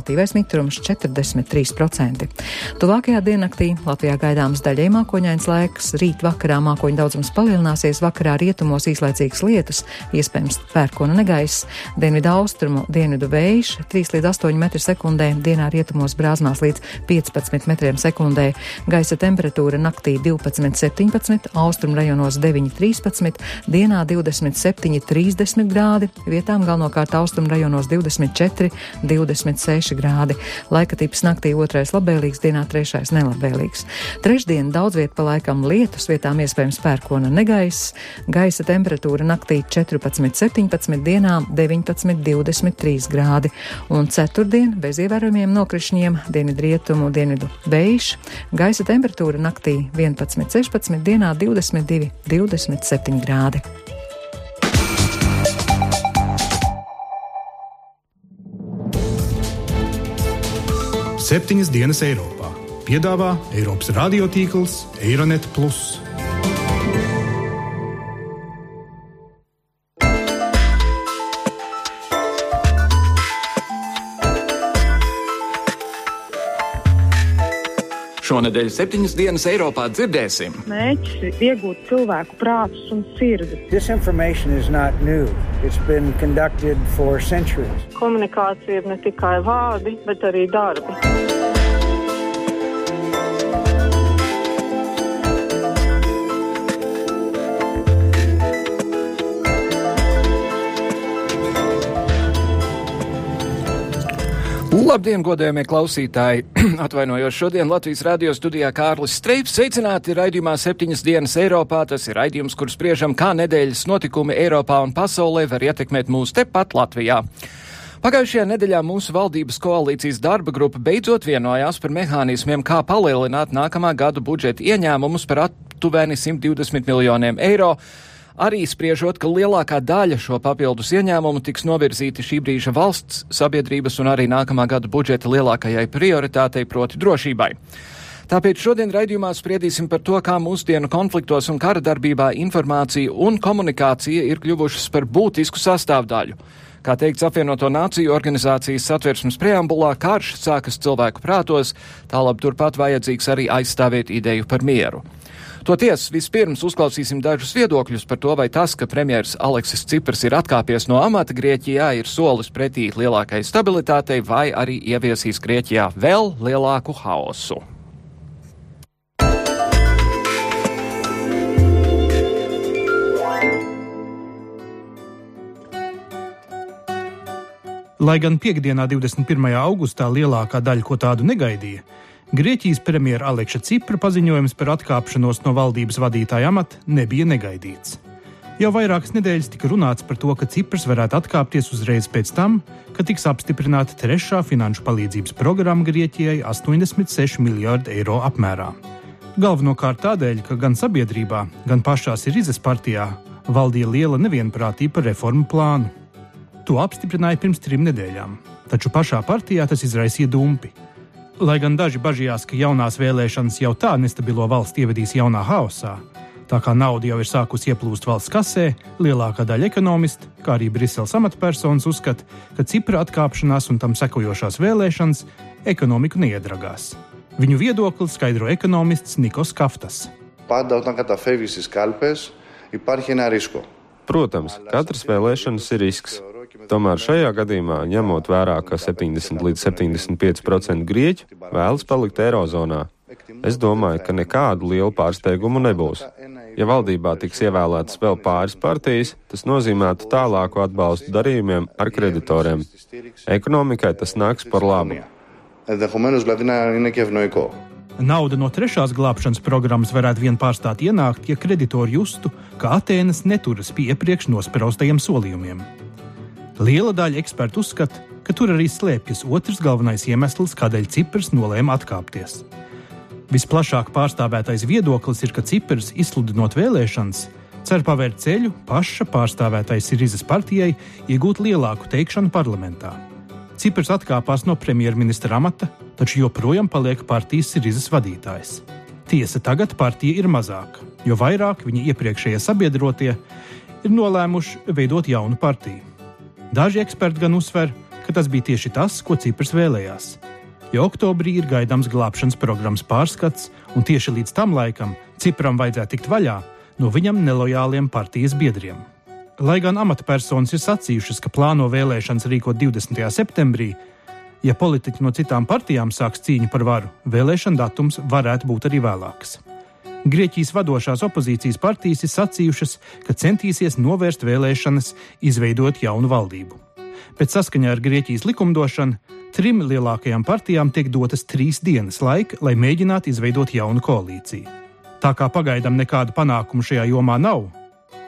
[0.00, 2.26] relatīvais mitrums 43%.
[2.80, 9.42] Tuvākajā diennaktī Latvijā gaidāms daļai mākoņains laiks, rīt vakarā mākoņu daudzums palielināsies, vakarā rietumos īslaicīgas
[9.44, 9.82] lietus,
[10.16, 11.66] iespējams pērkona negaiss,
[12.00, 16.80] dienvidu austrumu, dienvidu vējš 3 līdz 8 metri sekundē, dienā rietumos brāzmās līdz
[17.10, 18.50] 15 metriem sekundē,
[18.88, 27.14] gaisa temperatūra naktī 12, 17, austrumu rajonos 9, 13, dienā 27, 30 grādi, vietām galvenokārt
[27.20, 28.72] austrumu rajonos 24,
[29.04, 30.36] 26 grādi.
[30.72, 33.86] Laika tips naktī otrais labvēlīgs, dienā trešais nelabvēlīgs.
[34.24, 37.92] Trešdien daudz viet pa laikam lietus, vietām iespējams pērkona negaiss,
[38.30, 43.52] gaisa temperatūra naktī 14, 17, dienā 19, 23 grādi,
[43.90, 48.14] un ceturtdien bez ievērojumiem nokrišņiem dienvidrietumu dienvidu vējš,
[48.56, 53.64] gaisa temperatūra naktī 11, 16, dienā 22, 27 grādi.
[61.30, 62.48] Septiņas dienas Eiropā
[62.82, 65.44] piedāvā Eiropas radiotīkls Eironet.
[78.26, 80.58] Šonadēļ septiņas dienas Eiropā dzirdēsim.
[80.70, 83.62] Mēģis ir iegūt cilvēku prātus un sirdi.
[87.98, 91.09] Komunikācija ir ne tikai vārdi, bet arī darbi.
[104.90, 106.40] Labdien, godējumie klausītāji!
[106.84, 109.52] Atvainojos šodien Latvijas radio studijā Kārlis Streips.
[109.54, 111.84] Sveicināti raidījumā septiņas dienas Eiropā.
[111.86, 116.74] Tas ir raidījums, kur spriežam, kā nedēļas notikumi Eiropā un pasaulē var ietekmēt mūs tepat
[116.74, 117.20] Latvijā.
[118.02, 124.18] Pagājušajā nedēļā mūsu valdības koalīcijas darba grupa beidzot vienojās par mehānismiem, kā palielināt nākamā gada
[124.18, 127.76] budžeta ieņēmumus par aptuveni 120 miljoniem eiro
[128.38, 134.12] arī spriežot, ka lielākā daļa šo papildus ieņēmumu tiks novirzīti šī brīža valsts, sabiedrības un
[134.12, 137.54] arī nākamā gada budžeta lielākajai prioritātei, proti drošībai.
[138.30, 144.22] Tāpēc šodien raidījumā spriedīsim par to, kā mūsdienu konfliktos un kara darbībā informācija un komunikācija
[144.30, 146.38] ir kļuvušas par būtisku sastāvdaļu.
[146.86, 151.74] Kā teikts apvienoto nāciju organizācijas satversmes preambulā, karš sākas cilvēku prātos,
[152.08, 155.02] tālāk turpat vajadzīgs arī aizstāvēt ideju par mieru.
[155.60, 160.88] Toties vispirms uzklausīsim dažus viedokļus par to, vai tas, ka premjeras Aleksis Ciprs ir atkāpies
[160.88, 167.60] no amata Grieķijā, ir solis pretī lielākai stabilitātei, vai arī ieviesīs Grieķijā vēl lielāku haosu.
[178.00, 179.52] Lai gan piekdienā, 21.
[179.60, 181.84] augustā, lielākā daļa ko tādu negaidīja,
[182.30, 187.96] Grieķijas premjera Aleksa Cipra paziņojums par atkāpšanos no valdības vadītāja amata nebija negaidīts.
[188.62, 192.60] Jau vairākas nedēļas tika runāts par to, ka Ciprs varētu atkāpties uzreiz pēc tam,
[192.94, 198.68] kad tiks apstiprināta trešā finanšu palīdzības programma Grieķijai 86 miljardu eiro apmērā.
[199.40, 203.08] Galvenokārt tādēļ, ka gan sabiedrībā, gan pašā Sirizes partijā
[203.50, 205.90] valdīja liela nevienprātība par reformu plānu.
[206.68, 208.38] To apstiprināja pirms trim nedēļām,
[208.70, 210.70] taču pašā partijā tas izraisīja dumpi.
[211.40, 215.94] Lai gan daži bažījās, ka jaunās vēlēšanas jau tā nestabilo valsts ievedīs jaunā haosā,
[216.50, 218.66] tā kā nauda jau ir sākusi ieplūst valsts kasē,
[219.00, 222.28] lielākā daļa ekonomistu, kā arī Briseles amatpersonas uzskata,
[222.58, 225.24] ka Cipra atkāpšanās un tam sekojošās vēlēšanas
[225.72, 226.92] ekonomiku neiedragās.
[227.40, 230.10] Viņu viedokli skaidro ekonomists Nikos Kaftas.
[234.04, 236.20] Protams, katras vēlēšanas ir risks.
[236.70, 242.84] Tomēr šajā gadījumā, ņemot vērā, ka 70 līdz 75% grieķu vēlas palikt Eirozonā,
[243.42, 246.04] es domāju, ka nekādu lielu pārsteigumu nebūs.
[246.58, 252.62] Ja valdībā tiks ievēlētas vēl pāris partijas, tas nozīmētu tālāku atbalstu darījumiem ar kreditoriem.
[253.26, 255.00] Ekonomikai tas nāks par labu.
[258.00, 262.30] Nauda no trešās glābšanas programmas varētu vien pārstāt ienākt, ja kreditori justu,
[262.62, 265.60] ka Atēnas neturas pie iepriekš nospraustajiem solījumiem.
[266.60, 272.42] Liela daļa ekspertu uzskata, ka tur arī slēpjas otrs galvenais iemesls, kādēļ Ciprs nolēma atkāpties.
[273.32, 277.22] Visplašāk pārstāvētais viedoklis ir, ka Ciprs, izsludinot vēlēšanas,
[277.64, 280.74] cer pavērt ceļu paša pārstāvētais Sirizas partijai
[281.08, 282.92] iegūt lielāku teikšanu parlamentā.
[283.56, 288.58] Ciprs atkāpās no premjerministra amata, taču joprojām paliek partijas Sirizas vadītājs.
[289.08, 295.89] Tiesa tagad partija ir mazāka, jo vairāk viņa iepriekšējie sabiedrotie ir nolēmuši veidot jaunu partiju.
[296.50, 297.70] Daži eksperti gan uzsver,
[298.06, 300.16] ka tas bija tieši tas, ko Cipras vēlējās.
[300.74, 306.08] Jo oktobrī ir gaidāms glābšanas programmas pārskats, un tieši līdz tam laikam Cipram vajadzētu tikt
[306.10, 306.40] vaļā
[306.82, 308.80] no viņam nelojāliem partijas biedriem.
[309.40, 312.98] Lai gan amatpersonas ir sacījušas, ka plāno vēlēšanas rīkot 20.
[313.14, 313.70] septembrī,
[314.42, 319.38] ja politiķi no citām partijām sāks cīņu par varu, vēlēšana datums varētu būt arī vēlāks.
[320.08, 326.56] Grieķijas vadošās opozīcijas partijas ir sacījušas, ka centīsies novērst vēlēšanas, izveidot jaunu valdību.
[327.20, 333.12] Pēc saskaņā ar Grieķijas likumdošanu trim lielākajām partijām tiek dotas trīs dienas laika, lai mēģinātu
[333.12, 334.48] izveidot jaunu koalīciju.
[335.04, 337.50] Tā kā pagaidām nekādu panākumu šajā jomā nav,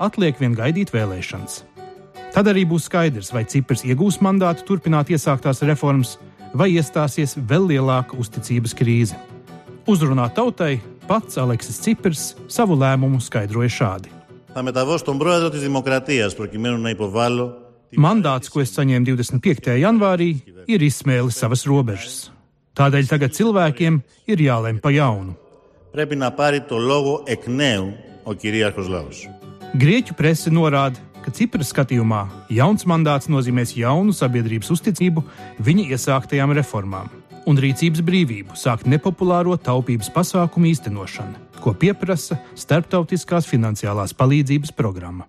[0.01, 1.61] atliek vien gaidīt vēlēšanas.
[2.33, 6.17] Tad arī būs skaidrs, vai Cipras iegūs mandātu turpināt iesāktās reformas,
[6.57, 9.21] vai iestāsies vēl lielāka uzticības krīze.
[9.89, 14.13] Uzrunā tautai pats Aleksis Ciprs savu lēmumu skaidroja šādi.
[18.01, 19.77] Mandāts, ko es saņēmu 25.
[19.83, 20.31] janvārī,
[20.69, 22.17] ir izsmēlis savas robežas.
[22.77, 23.99] Tādēļ tagad cilvēkiem
[24.33, 25.37] ir jālem pa jaunu.
[29.77, 32.23] Grieķu prese norāda, ka Cipras skatījumā
[32.53, 35.25] jauns mandāts nozīmēs jaunu sabiedrības uzticību
[35.61, 44.15] viņa iesāktajām reformām un rīcības brīvību sākt nepopulāro taupības pasākumu īstenošanu, ko pieprasa Startautiskās finansiālās
[44.19, 45.29] palīdzības programma.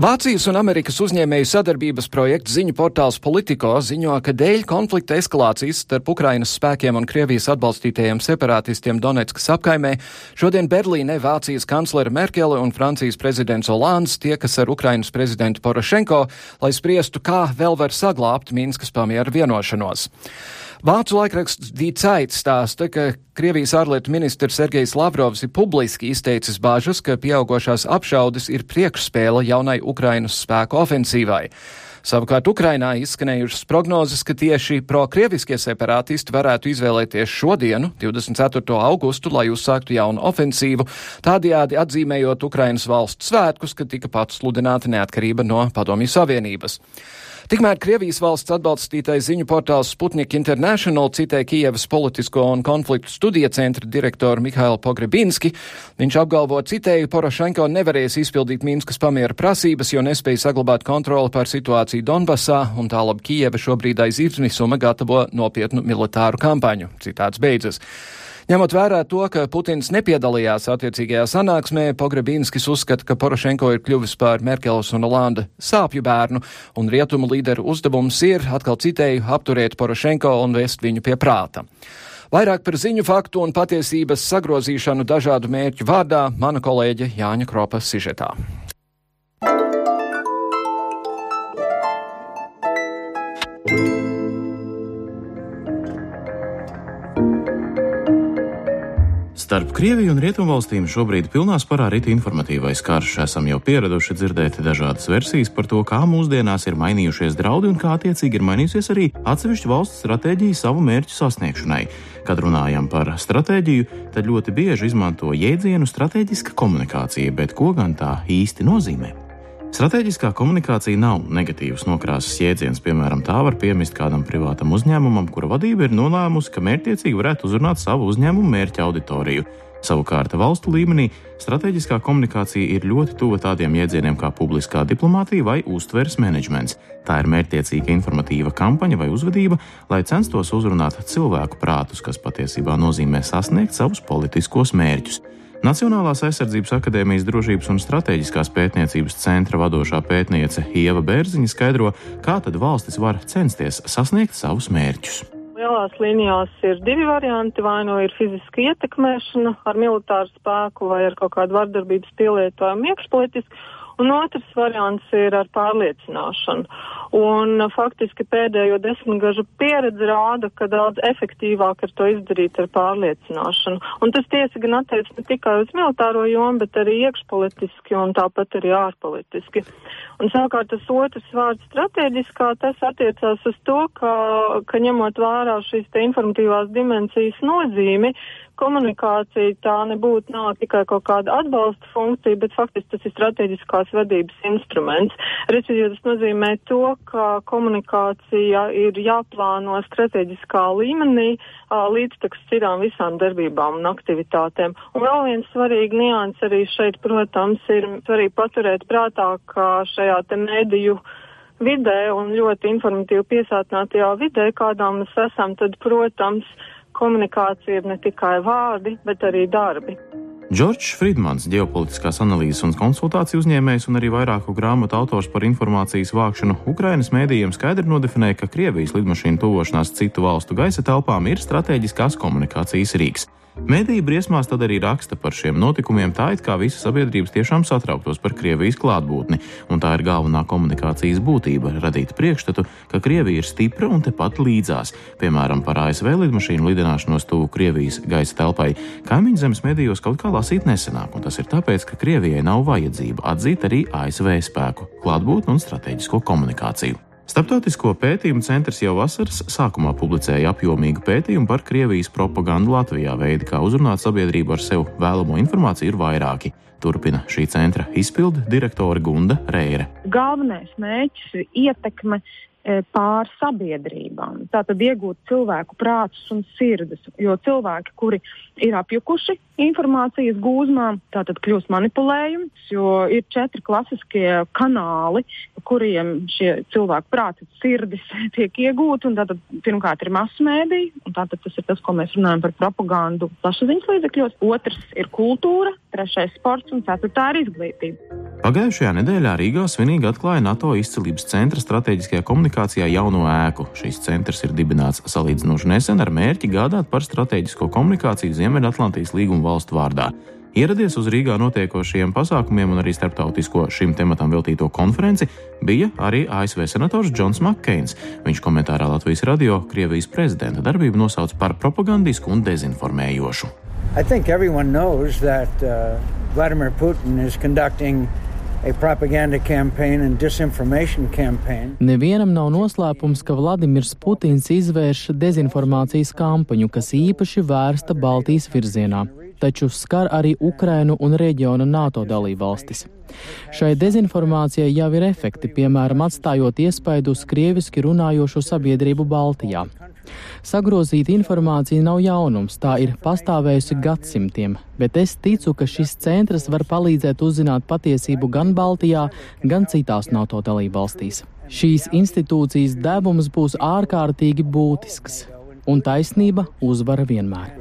[0.00, 6.08] Vācijas un Amerikas uzņēmēju sadarbības projekts ziņu portāls Politico ziņo, ka dēļ konflikta eskalācijas starp
[6.08, 9.90] Ukrainas spēkiem un Krievijas atbalstītajiem separatistiem Donetskas apkaimē
[10.40, 16.22] šodien Berlīnē Vācijas kanclere Merkele un Francijas prezidents Olands tiekas ar Ukrainas prezidentu Porošenko,
[16.64, 20.08] lai spriestu, kā vēl var saglābt Minskas pamiera vienošanos.
[20.80, 27.18] Vācu laikraksts Dīcait stāsta, ka Krievijas ārlietu ministrs Sergejs Lavrovs ir publiski izteicis bāžas, ka
[27.20, 31.50] pieaugošās apšaudes ir priekšspēle jaunai Ukrainas spēku ofensīvai.
[32.00, 38.64] Savukārt Ukrainā izskanējušas prognozes, ka tieši pro-krieviskie separātisti varētu izvēlēties šodienu, 24.
[38.80, 40.88] augustu, lai uzsāktu jaunu ofensīvu,
[41.20, 46.80] tādējādi atzīmējot Ukrainas valsts svētkus, kad tika pats sludināta neatkarība no Padomju Savienības.
[47.50, 53.88] Tikmēr Krievijas valsts atbalstītais ziņu portāls Sputnik International citē Kijevas politisko un konfliktu studija centra
[53.90, 55.50] direktoru Mihailu Pogrebinski.
[55.98, 62.06] Viņš apgalvo, citēju, Porošenko nevarēs izpildīt Minskas pamiera prasības, jo nespēja saglabāt kontroli pār situāciju
[62.06, 66.92] Donbasā, un tālāk Kijeva šobrīd aiz izmisuma gatavo nopietnu militāru kampaņu.
[67.02, 67.82] Citāts beidzas.
[68.50, 74.42] Ņemot vērā to, ka Putins nepiedalījās attiecīgajā sanāksmē, Pogrebinskis uzskata, ka Porošenko ir kļuvis par
[74.42, 76.42] Merkeles un Olanda sāpju bērnu,
[76.74, 81.62] un rietumu līderu uzdevums ir, atkal citēju, apturēt Porošenko un vest viņu pie prāta.
[82.34, 88.34] Vairāk par ziņu faktu un patiesības sagrozīšanu dažādu mērķu vārdā mana kolēģe Jāņa Kropa sižetā.
[99.50, 103.16] Starp Krieviju un Rietumvalstīm šobrīd pilnā sparā rita informatīvais karš.
[103.24, 107.96] Esam jau pieraduši dzirdēt dažādas versijas par to, kā mūsdienās ir mainījušies draudi un kā
[107.96, 111.80] attiecīgi ir mainījusies arī atsevišķu valstu stratēģija savu mērķu sasniegšanai.
[112.28, 118.20] Kad runājam par stratēģiju, tad ļoti bieži izmanto jēdzienu strateģiska komunikācija, bet ko gan tā
[118.30, 119.29] īsti nozīmē?
[119.70, 122.80] Stratēģiskā komunikācija nav negatīvs nokrāsas jēdziens.
[122.82, 127.78] Piemēram, tā var piemist kādam privātam uzņēmumam, kura vadība ir nolēmusi, ka mērķiecīgi varētu uzrunāt
[127.78, 129.46] savu uzņēmumu mērķa auditoriju.
[129.86, 131.06] Savukārt valstu līmenī
[131.40, 136.74] stratēģiskā komunikācija ir ļoti tuva tādiem jēdzieniem kā publiskā diplomātija vai uztveres menedžments.
[137.06, 143.22] Tā ir mērķiecīga informatīva kampaņa vai uzvedība, lai censtos uzrunāt cilvēku prātus, kas patiesībā nozīmē
[143.24, 145.22] sasniegt savus politiskos mērķus.
[145.60, 151.90] Nacionālās aizsardzības akadēmijas drošības un strateģiskās pētniecības centra vadošā pētniece Ieva Bērziņa skaidro,
[152.24, 155.18] kā tad valstis var censties sasniegt savus mērķus.
[155.60, 157.60] Lielās līnijās ir divi varianti.
[157.60, 163.60] Vai nu ir fiziska ietekmēšana ar militāru spēku vai ar kaut kādu vardarbības pielietojumu iekšpolitiski,
[164.00, 166.66] un otrs variants ir ar pārliecināšanu.
[167.16, 173.80] Un faktiski pēdējo desmitgažu pieredze rāda, ka daudz efektīvāk ir to izdarīt ar pārliecināšanu.
[174.00, 178.60] Un tas tiesa gan attiec ne tikai uz militāro jomu, bet arī iekšpolitiski un tāpat
[178.60, 179.64] arī ārpolitiski.
[180.20, 184.12] Un savukārt tas otrs vārds strateģiskā, tas attiecās uz to, ka,
[184.70, 188.14] ka ņemot vērā šīs te informatīvās dimensijas nozīmi,
[188.60, 194.46] komunikācija tā nebūtu nav tikai kaut kāda atbalsta funkcija, bet faktiski tas ir strateģiskās vadības
[194.52, 195.16] instruments.
[195.50, 201.30] Respektīvi, tas nozīmē to, ka komunikācija ir jāplāno strateģiskā līmenī
[201.70, 204.76] līdztekus citām visām darbībām un aktivitātēm.
[204.94, 210.38] Un vēl viens svarīgi nians arī šeit, protams, ir svarīgi paturēt prātā, ka šajā te
[210.40, 210.98] mediju
[211.60, 216.48] vidē un ļoti informatīvi piesātinātajā vidē, kādā mēs esam, tad, protams,
[217.00, 219.96] komunikācija ir ne tikai vārdi, bet arī darbi.
[220.50, 226.56] Džordžs Friedmans, ģeopolitiskās analīzes un konsultāciju uzņēmējs un arī vairāku grāmatu autors par informācijas vākšanu
[226.72, 232.98] Ukrainas mēdījiem skaidri nodefinēja, ka Krievijas lidmašīnu tuvošanās citu valstu gaisa telpām ir strateģiskās komunikācijas
[232.98, 233.30] rīks.
[233.68, 238.18] Mēdīja briesmās tad arī raksta par šiem notikumiem, tā it kā visa sabiedrības tiešām satrauktos
[238.22, 239.36] par Krievijas klātbūtni,
[239.70, 244.94] un tā ir galvenā komunikācijas būtība- radīt priekšstatu, ka Krievija ir stipra un tepat līdzās,
[245.20, 248.74] piemēram, par ASV lidmašīnu lidināšanos tuvu Krievijas gaisa telpai.
[249.04, 253.22] Kaimiņu zemes medijos kaut kā lasīt nesenāk, un tas ir tāpēc, ka Krievijai nav vajadzība
[253.22, 257.09] atzīt arī ASV spēku, klātbūtni un strateģisko komunikāciju.
[257.30, 263.12] Starptautisko pētījumu centrs jau vasaras sākumā publicēja apjomīgu pētījumu par Krievijas propagandu Latvijā.
[263.20, 266.50] Veidi, kā uzrunāt sabiedrību ar sev vēlamo informāciju, ir vairāki.
[266.82, 269.86] Turpina šī centra izpildu direktore Gunda Reire.
[270.10, 272.18] Galvenais mērķis ir ietekme
[272.92, 274.44] pār sabiedrībām.
[274.52, 278.20] Tātad iegūt cilvēku prātus un sirdis, jo cilvēki, kuri
[278.60, 285.24] ir apjukuši informācijas gūzmā, tātad kļūst manipulējums, jo ir četri klasiskie kanāli,
[285.68, 288.04] kuriem šie cilvēku prāti un sirdis
[288.36, 289.14] tiek iegūti.
[289.16, 293.30] Tātad pirmkārt ir masu mēdī, un tātad tas ir tas, ko mēs runājam par propagandu
[293.44, 294.38] plašsaziņas līdzekļos.
[294.50, 298.18] Otrs ir kultūra, trešais sports un ceturtā ir izglītība.
[298.40, 303.68] Pagājušajā nedēļā Rīgā svinīgi atklāja NATO izcilības centra strateģiskajā komunikācijā jauno ēku.
[303.76, 309.76] Šīs centrs ir dibināts salīdzinoši nesen ar mērķi gādāt par strateģisko komunikāciju Ziemeļatlantijas līguma valstu
[309.76, 310.08] vārdā.
[310.56, 315.28] Ieradies uz Rīgā notiekošajiem pasākumiem un arī starptautisko šim tematam veltīto konferenci
[315.62, 317.94] bija arī ASV senators Džons Makkeins.
[318.26, 323.59] Viņš komentārā Latvijas radio Krievijas prezidenta darbību nosauca par propagandisku un dezinformējošu.
[323.96, 325.98] I think everyone knows that uh,
[326.34, 328.08] Vladimir Putin is conducting
[331.80, 339.06] Nevienam nav noslēpums, ka Vladimirs Putins izvērš dezinformācijas kampaņu, kas īpaši vērsta Baltijas virzienā,
[339.40, 342.84] taču skar arī Ukrainu un reģiona NATO dalībvalstis.
[343.50, 349.64] Šai dezinformācijai jau ir efekti, piemēram, atstājot iespaidu uz krieviski runājošo sabiedrību Baltijā.
[350.46, 356.64] Sagrozīta informācija nav jaunums, tā ir pastāvējusi gadsimtiem, bet es ticu, ka šis centrs var
[356.68, 359.08] palīdzēt uzzināt patiesību gan Baltijā,
[359.44, 361.24] gan citās NATO dalībvalstīs.
[361.50, 365.24] Šīs institūcijas devums būs ārkārtīgi būtisks,
[365.66, 367.52] un taisnība uzvara vienmēr.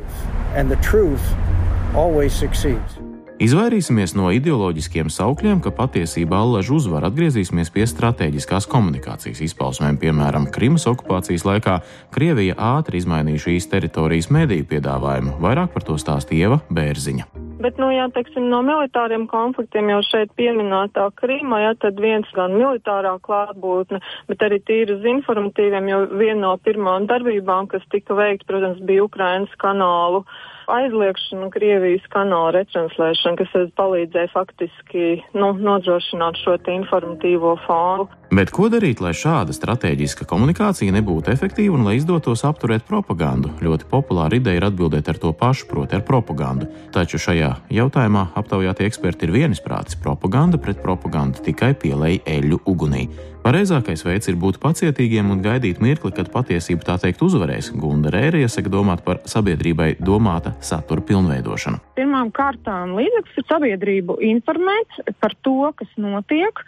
[3.40, 9.96] Izvairīsimies no ideoloģiskiem saukļiem, ka patiesībā allaž uzvar atgriezīsimies pie strateģiskās komunikācijas izpausmēm.
[10.02, 11.78] Piemēram, Krimas okupācijas laikā
[12.12, 15.38] Krievija ātri izmainīja šīs teritorijas mediju piedāvājumu.
[15.40, 17.30] Vairāk par to stāstīja Ieva Bērziņa.
[17.64, 22.60] Bet, nu, jā, teiksim, no militāriem konfliktiem jau šeit pieminētā Krīma, jā, tad viens gan
[22.60, 28.50] militārā klātbūtne, bet arī tīri uz informatīviem, jo viena no pirmām darbībām, kas tika veikt,
[28.52, 30.26] protams, bija Ukrainas kanālu
[30.74, 35.06] aizliekšanu, Krievijas kanāla retranslēšanu, kas palīdzēja faktiski
[35.38, 38.10] nu, nodrošināt šo informatīvo fonu.
[38.30, 43.50] Bet ko darīt, lai šāda strateģiska komunikācija nebūtu efektīva un lai izdotos apturēt propagandu?
[43.66, 46.70] Ļoti populāra ideja ir atbildēt ar to pašu, proti, ar propagandu.
[46.94, 53.08] Taču šajā jautājumā aptaujātie eksperti ir vienisprātis- propaganda pret propagandu tikai pielēja eļļu ugunī.
[53.40, 57.70] Pareizākais veids ir būt pacietīgiem un gaidīt mirkli, kad patiesība tā teikt uzvarēs.
[57.80, 61.80] Gunda Rēra iesaka domāt par sabiedrībai domāta satura pilnveidošanu.
[61.96, 66.60] Pirmām kārtām līdzeklis ir sabiedrību informēt par to, kas notiek,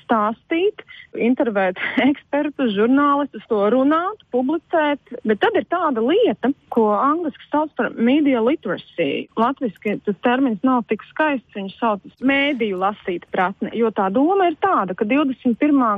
[0.00, 0.80] stāstīt,
[1.20, 5.00] intervēt ekspertus, žurnālistus, to runāt, publicēt.
[5.24, 9.26] Bet tad ir tāda lieta, ko angļuiski sauc par media literacy.
[9.38, 14.48] Latvijasiski tas termins nav tik skaists, viņš sauc par mēdīju lasīt pratni, jo tā doma
[14.50, 15.54] ir tāda, ka 21.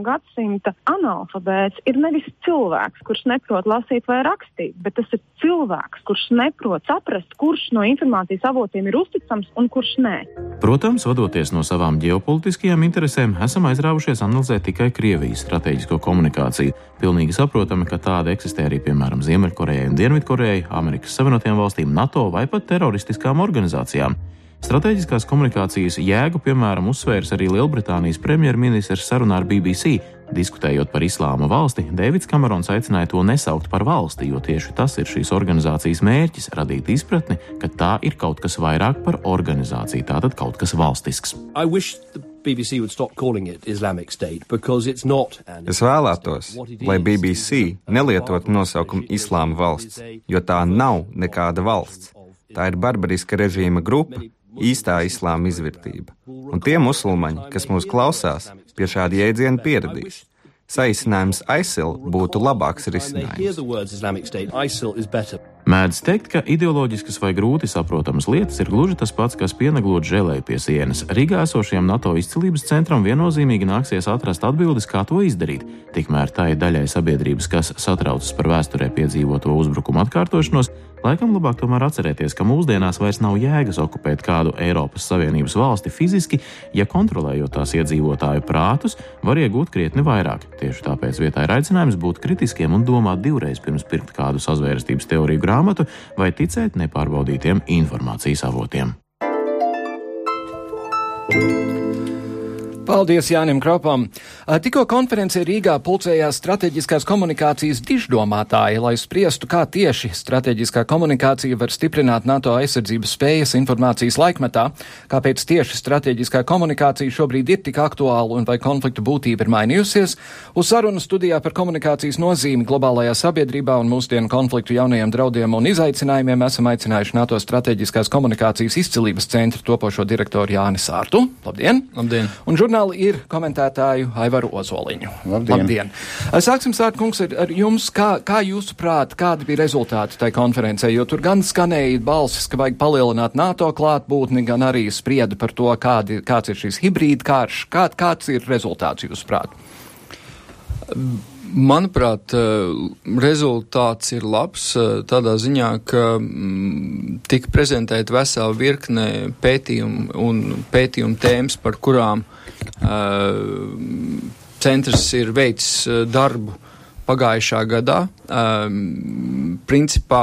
[0.07, 6.27] gadsimta analfabēts ir nevis cilvēks, kurš neprot lasīt vai rakstīt, bet tas ir cilvēks, kurš
[6.37, 10.17] neprot saprast, kurš no informācijas avotiem ir uzticams un kurš nē.
[10.63, 16.73] Protams, vadoties no savām ģeopolitiskajām interesēm, esam aizrāvušies analizēt tikai Krievijas strateģisko komunikāciju.
[16.99, 22.49] Pilnīgi saprotami, ka tāda eksistē arī piemēram Ziemeļkorejai un Dienvidkorejai, Amerikas Savienotajām valstīm, NATO vai
[22.51, 24.17] pat teroristiskām organizācijām.
[24.67, 30.01] Stratēģiskās komunikācijas jēgu, piemēram, uzsvērs arī Lielbritānijas premjerministrs sarunā ar BBC.
[30.35, 35.07] Diskutējot par islāma valsti, Dēvids Kamerons aicināja to nesaukt par valsti, jo tieši tas ir
[35.07, 40.59] šīs organizācijas mērķis- radīt izpratni, ka tā ir kaut kas vairāk par organizāciju, tātad kaut
[40.59, 41.37] kas valstisks.
[45.67, 46.53] Es vēlētos,
[46.87, 52.13] lai BBC nelietotu nosaukumu Islāma valsts, jo tā nav nekāda valsts.
[52.55, 54.23] Tā ir barbariska režīma grupa,
[54.57, 56.15] īstā islāma izvērtība.
[56.27, 60.25] Un tie musulmaņi, kas mūs klausās, pie šāda jēdziena pieradīs.
[60.71, 63.61] Saīsinājums ISIL būtu labāks risinājums.
[65.67, 70.45] Mēdz teikt, ka ideoloģiskas vai grūti saprotamas lietas ir gluži tas pats, kas pieneglot žēlēju
[70.47, 71.01] pie sienas.
[71.11, 75.67] Rīgā esošajam NATO izcilības centram viennozīmīgi nāksies atrast atbildes, kā to izdarīt.
[75.97, 80.71] Tikmēr tai daļai sabiedrības, kas satraucas par vēsturē piedzīvoto uzbrukumu atkārtošanos,
[81.07, 86.41] Laikam labāk tomēr atcerēties, ka mūsdienās vairs nav jēgas okupēt kādu Eiropas Savienības valsti fiziski,
[86.75, 90.49] ja kontrolējot tās iedzīvotāju prātus, var iegūt krietni vairāk.
[90.59, 95.45] Tieši tāpēc vietā ir aicinājums būt kritiskiem un domāt divreiz pirms pirkt kādu sazvērestības teoriju
[95.45, 95.56] grāmatu
[96.19, 98.95] vai ticēt nepārbaudītiem informācijas avotiem.
[102.87, 104.05] Paldies Jānim Kropam.
[104.47, 112.29] Tikko konferencē Rīgā pulcējās strateģiskās komunikācijas diždomātāji, lai spriestu, kā tieši strateģiskā komunikācija var stiprināt
[112.31, 114.69] NATO aizsardzības spējas informācijas laikmetā,
[115.11, 120.15] kāpēc tieši strateģiskā komunikācija šobrīd ir tik aktuāla un vai konfliktu būtība ir mainījusies.
[120.55, 126.47] Uz sarunu studijā par komunikācijas nozīmi globālajā sabiedrībā un mūsdienu konfliktu jaunajiem draudiem un izaicinājumiem
[126.47, 131.27] esam aicinājuši NATO strateģiskās komunikācijas izcilības centra topošo direktoru Jāni Sārtu.
[131.43, 131.83] Labdien!
[131.99, 132.31] Labdien!
[132.47, 135.11] Un žurnāli ir komentētāju Aivaru Ozoliņu.
[135.27, 135.61] Labdien!
[135.61, 135.91] Labdien.
[136.45, 137.89] Sāksim sākt, kungs, ar, ar jums.
[137.91, 140.91] Kā, kā jūsuprāt, kādi bija rezultāti tai konferencē?
[140.93, 145.71] Jo tur gan skanēja balsis, ka vajag palielināt NATO klātbūtni, gan arī sprieda par to,
[145.81, 147.67] kādi, kāds ir šis hibrīd karš.
[147.73, 149.57] Kā, kāds ir rezultāts jūsuprāt?
[151.55, 152.35] Manuprāt,
[153.23, 154.73] rezultāts ir labs
[155.09, 159.07] tādā ziņā, ka mm, tika prezentēta vesela virkne
[159.43, 162.25] pētījumu un pētījumu tēmas, par kurām
[164.61, 166.57] centrs ir veicis darbu
[167.07, 168.01] pagājušā gadā.
[169.71, 170.23] Principā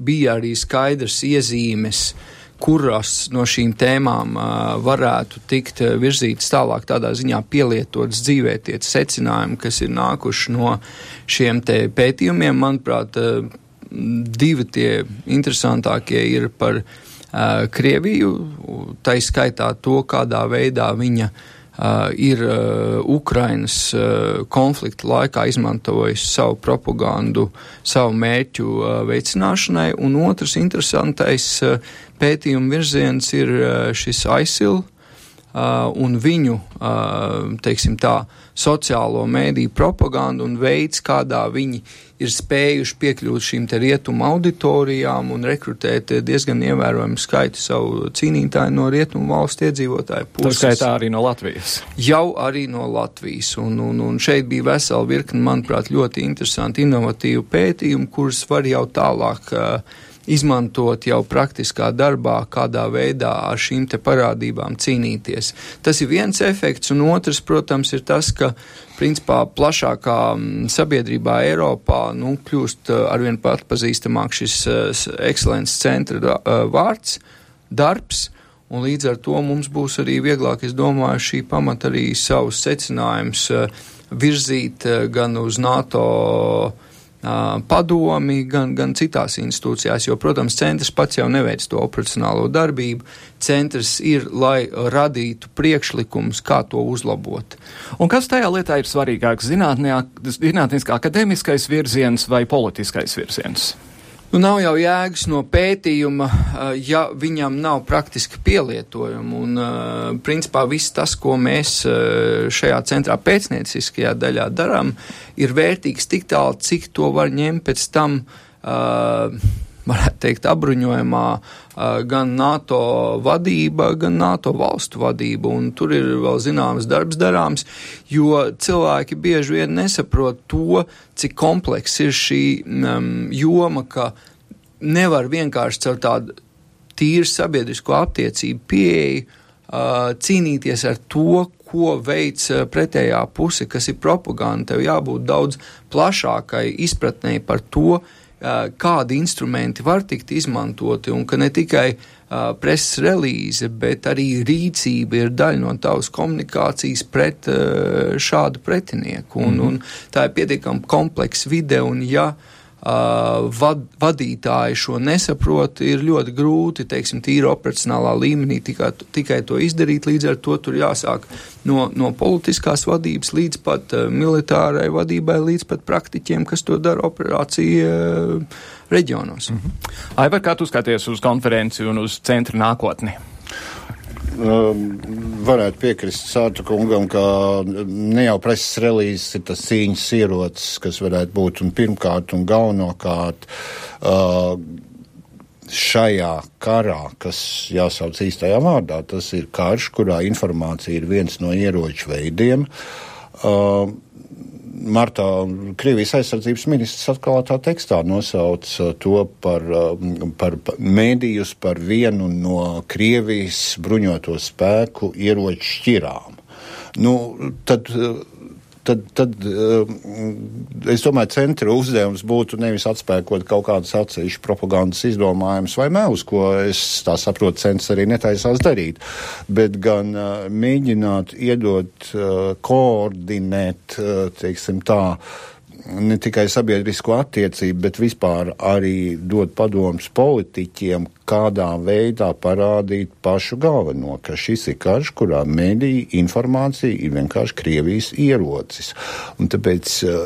[0.00, 2.02] bija arī skaidrs iezīmes,
[2.60, 4.36] kuras no šīm tēmām
[4.84, 10.74] varētu tikt virzītas tālāk, tādā ziņā pielietotas dzīvē tie secinājumi, kas ir nākuši no
[11.30, 11.62] šiem
[11.96, 12.58] pētījumiem.
[12.60, 13.16] Manuprāt,
[13.90, 14.90] divi tie
[15.26, 16.82] interesantākie ir par
[17.70, 18.30] Krieviju,
[19.06, 21.59] tā izskaitā to, kādā veidā viņa Uh,
[22.12, 27.48] ir uh, Ukrainas uh, konflikta laikā izmantojis savu propagandu,
[27.82, 31.78] savu mērķu uh, veicināšanai, un otrs interesantais uh,
[32.20, 34.26] pētījuma virziens ir uh, šis
[35.50, 38.20] Uh, un viņu, uh, teiksim tā,
[38.60, 41.80] sociālo mēdīju propagandu un veids, kādā viņi
[42.20, 48.90] ir spējuši piekļūt šīm te rietumu auditorijām un rekrutēt diezgan ievērojumu skaitu savu cīnītāju no
[48.92, 50.60] rietumu valstu iedzīvotāju puses.
[50.60, 51.78] Tā skaitā arī no Latvijas.
[51.96, 57.46] Jau arī no Latvijas, un, un, un šeit bija vesela virkni, manuprāt, ļoti interesanti inovatīvu
[57.50, 64.00] pētījumu, kurus var jau tālāk uh, izmantot jau praktiskā darbā, kādā veidā ar šīm te
[64.02, 65.52] parādībām cīnīties.
[65.84, 68.52] Tas ir viens efekts, un otrs, protams, ir tas, ka
[68.98, 70.18] principā plašākā
[70.72, 74.90] sabiedrībā Eiropā nu, kļūst eh, arvien patpazīstamāk šis uh,
[75.24, 77.18] ekscelences centra uh, vārds,
[77.70, 78.28] darbs.
[78.70, 83.48] Un līdz ar to mums būs arī vieglāk, es domāju, šī pamata arī savus secinājumus
[84.10, 86.04] virzīt gan uz NATO
[86.68, 86.89] uh,
[87.20, 93.04] padomi, gan, gan citās institūcijās, jo, protams, centrs pats jau neveic to operacionālo darbību.
[93.40, 97.56] Centrs ir, lai radītu priekšlikumus, kā to uzlabot.
[98.00, 103.74] Un kas tajā lietā ir svarīgāks- zinātniskā akadēmiskais virziens vai politiskais virziens?
[104.30, 106.26] Nu, nav jau jēgas no pētījuma,
[106.86, 109.40] ja viņam nav praktiski pielietojumi.
[109.40, 109.62] Un,
[110.22, 111.80] principā, viss tas, ko mēs
[112.54, 114.92] šajā centrā pētnieciskajā daļā darām,
[115.34, 118.20] ir vērtīgs tik tālu, cik to var ņemt pēc tam.
[118.60, 119.34] Uh,
[119.90, 121.24] varētu teikt, apbruņojumā
[122.10, 122.80] gan NATO
[123.24, 125.52] vadība, gan NATO valstu vadība.
[125.52, 127.66] Un tur ir vēl zināms darbs darāms,
[128.10, 130.84] jo cilvēki bieži vien nesaprot to,
[131.18, 134.12] cik kompleks ir šī um, joma, ka
[134.80, 136.38] nevar vienkārši caur tādu
[137.00, 144.72] tīru sabiedrisko attiecību pieeju uh, cīnīties ar to, ko veids pretējā puse, kas ir propaganda.
[144.72, 145.60] Tev jābūt daudz
[145.94, 152.52] plašākai izpratnē par to, uh, kādi instrumenti var tikt izmantoti un ka ne tikai uh,
[152.60, 159.42] preses relīze, bet arī rīcība ir daļa no tavas komunikācijas pret uh, šādu pretinieku.
[159.44, 159.66] Un, mm.
[159.66, 162.30] un tā ir pietiekami kompleksa vide, un ja
[162.80, 169.60] uh, vad, vadītāji šo nesaprot, ir ļoti grūti, teiksim, tīri operacionālā līmenī tikai, tikai to
[169.60, 170.08] izdarīt.
[170.10, 171.26] Līdz ar to tur jāsāk
[171.68, 177.04] no, no politiskās vadības līdz pat uh, militārai vadībai, līdz pat praktiķiem, kas to dara
[177.08, 179.50] operāciju uh, reģionos.
[179.50, 179.90] Mm -hmm.
[180.16, 183.16] Aivar, kā tu skaties uz konferenci un uz centra nākotni?
[184.38, 184.84] Um,
[185.44, 187.22] varētu piekrist Sārta kungam, ka
[187.66, 193.48] ne jau preses relīzes ir tas cīņas ierocis, kas varētu būt un pirmkārt un galvenokārt
[193.48, 194.54] uh,
[195.70, 197.40] šajā karā, kas
[197.74, 202.68] jāsauc īstajā vārdā, tas ir karš, kurā informācija ir viens no ieroču veidiem.
[203.42, 203.90] Uh,
[204.80, 205.26] martā
[205.80, 212.82] Krievijas aizsardzības ministrs atklātā tekstā nosauc uh, to par, um, par mēdījus par vienu no
[212.90, 216.38] Krievijas bruņoto spēku ieroču šķirām.
[217.00, 217.14] Nu,
[217.68, 218.22] tad uh,
[218.88, 219.88] tad, tad uh,
[220.92, 226.52] es domāju, centra uzdevums būtu nevis atspēkot kaut kādus atsevišķus propagandas izdomājumus vai melus, ko
[226.62, 229.00] es tā saprotu, centrs arī netaisās darīt,
[229.48, 233.98] bet gan uh, mēģināt iedot, uh, koordinēt,
[234.40, 235.02] teiksim tā,
[235.86, 244.18] ne tikai sabiedrisko attiecību, bet vispār arī dot padomus politiķiem, kādā veidā parādīt pašu galveno,
[244.22, 248.92] ka šis ir karš, kurā mediju informācija ir vienkārši Krievijas ierocis.
[249.38, 250.20] Un tāpēc eh,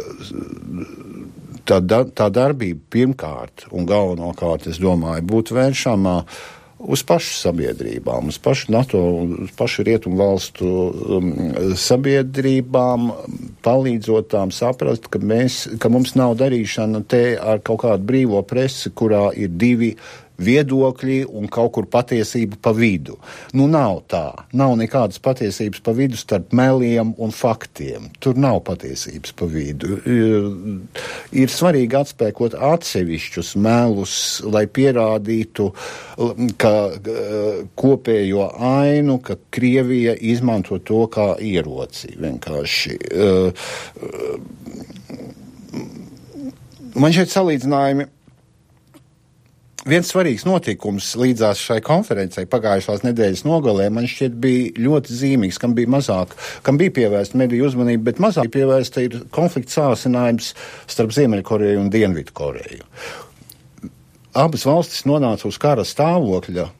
[1.68, 6.18] tā, tā darbība pirmkārt un galvenokārt, es domāju, būtu vēršama
[6.84, 9.00] uz pašu sabiedrībām, uz pašu NATO,
[9.44, 10.68] uz pašu rietumu valstu
[11.18, 11.30] um,
[11.80, 13.10] sabiedrībām,
[13.64, 18.92] palīdzot tām saprast, ka, mēs, ka mums nav darīšana te ar kaut kādu brīvo presi,
[18.92, 19.94] kurā ir divi
[20.40, 23.16] viedokļi un kaut kur patiesība pa vidu.
[23.54, 24.26] Nu, nav tā.
[24.56, 28.08] Nav nekādas patiesības pa vidu starp meliem un faktiem.
[28.22, 29.98] Tur nav patiesības pa vidu.
[30.10, 30.48] Ir,
[31.44, 34.16] ir svarīgi atspēkot atsevišķus melus,
[34.46, 35.70] lai pierādītu,
[36.58, 36.74] ka
[37.78, 42.98] kopējo ainu, ka Krievija izmanto to kā ieroci vienkārši.
[46.94, 48.06] Man šeit salīdzinājumi
[49.84, 55.74] Viens svarīgs notikums līdzās šai konferencei pagājušās nedēļas nogalē man šķiet bija ļoti zīmīgs, kam
[55.76, 56.32] bija mazāk,
[56.64, 60.54] kam bija pievērsta mediju uzmanība, bet mazāk pievērsta ir konflikts sāsinājums
[60.88, 62.88] starp Ziemeļkoreju un Dienvidkoreju.
[64.40, 66.70] Abas valstis nonāca uz kara stāvokļa.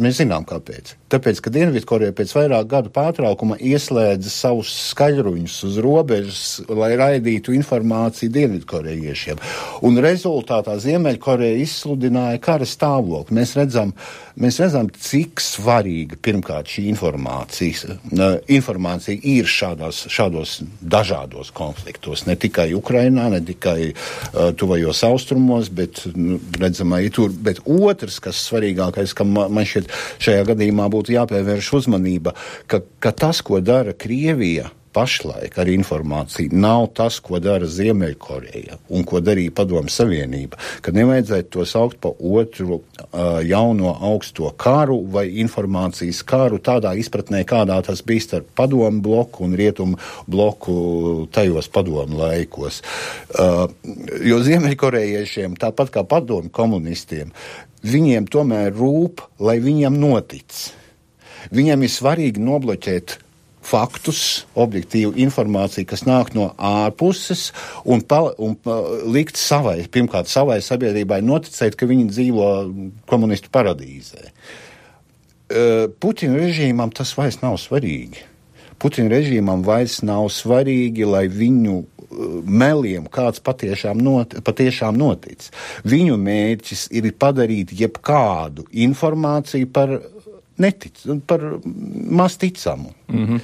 [0.00, 0.94] Mēs zinām, kāpēc.
[1.12, 8.32] Tāpēc, ka Dienvidkoreja pēc vairāk gadu pārtraukuma ieslēdza savus skaļruņus uz robežas, lai raidītu informāciju
[8.32, 9.42] Dienvidkorejiešiem.
[9.84, 13.36] Un rezultātā Ziemeļkoreja izsludināja kara stāvokli.
[13.36, 13.92] Mēs redzam,
[14.40, 17.98] mēs redzam, cik svarīga pirmkārt šī informācija,
[18.48, 22.24] informācija ir šādās, šādos dažādos konfliktos.
[22.24, 27.36] Ne tikai Ukrainā, ne tikai uh, tuvajos austrumos, bet nu, redzam arī tur.
[27.36, 33.42] Bet otrs, kas svarīgākais, kam man šķiet šajā gadījumā būtu jāpievērš uzmanība, ka, ka tas,
[33.42, 39.88] ko dara Krievija, pašlaik ar informāciju nav tas, ko dara Ziemeļkoreja un ko darīja Padomu
[39.88, 46.92] Savienība, ka nevajadzētu to saukt par otru uh, jauno augsto karu vai informācijas karu tādā
[47.00, 49.96] izpratnē, kādā tas bija starp Padomu bloku un Rietumu
[50.28, 50.76] bloku
[51.32, 52.82] tajos padomu laikos.
[53.32, 53.64] Uh,
[54.28, 57.32] jo Ziemeļkorejiešiem, tāpat kā padomu komunistiem,
[57.86, 60.70] viņiem tomēr rūp, lai viņam notic.
[61.52, 63.18] Viņam ir svarīgi nobloķēt
[63.62, 67.50] faktus, objektīvu informāciju, kas nāk no ārpuses,
[67.86, 72.48] un, pa, un pa, likt savai, pirmkārt, savai sabiedrībai noticēt, ka viņi dzīvo
[73.10, 74.32] komunistu paradīzē.
[76.02, 78.26] Putina režīmam tas vairs nav svarīgi.
[78.82, 81.84] Putina režīmam vairs nav svarīgi, lai viņu
[82.44, 85.48] meliem kāds patiešām, not, patiešām notic.
[85.88, 89.98] Viņu mērķis ir padarīt jebkādu informāciju par
[90.62, 92.92] netic, par maz ticamu.
[93.08, 93.40] Mm -hmm.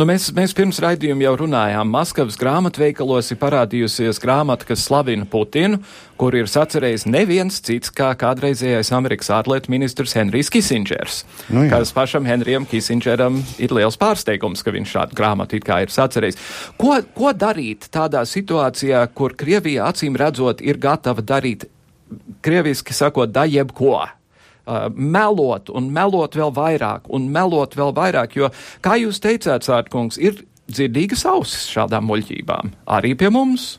[0.00, 1.90] Nu, mēs, mēs pirms raidījuma jau runājām.
[1.92, 5.82] Maskavas grāmatveikalos ir parādījusies grāmata, kas slavina Putinu,
[6.16, 11.18] kur ir sacerējis neviens cits kā kādreizējais Amerikas ārlietu ministrs Henrijs Kisingers.
[11.52, 11.74] Nu, jā.
[11.74, 16.40] kas pašam Henrijam Kisingeram ir liels pārsteigums, ka viņš šādu grāmatu it kā ir sacerējis.
[16.80, 21.68] Ko, ko darīt tādā situācijā, kur Krievija acīm redzot ir gatava darīt,
[22.40, 23.98] krieviski sakot, da jebko?
[24.94, 28.50] Melot un melot vēl vairāk un melot vēl vairāk, jo,
[28.84, 33.76] kā jūs teicāt, Sārtkungs, ir dzirdīgas ausis šādām muļķībām arī pie mums.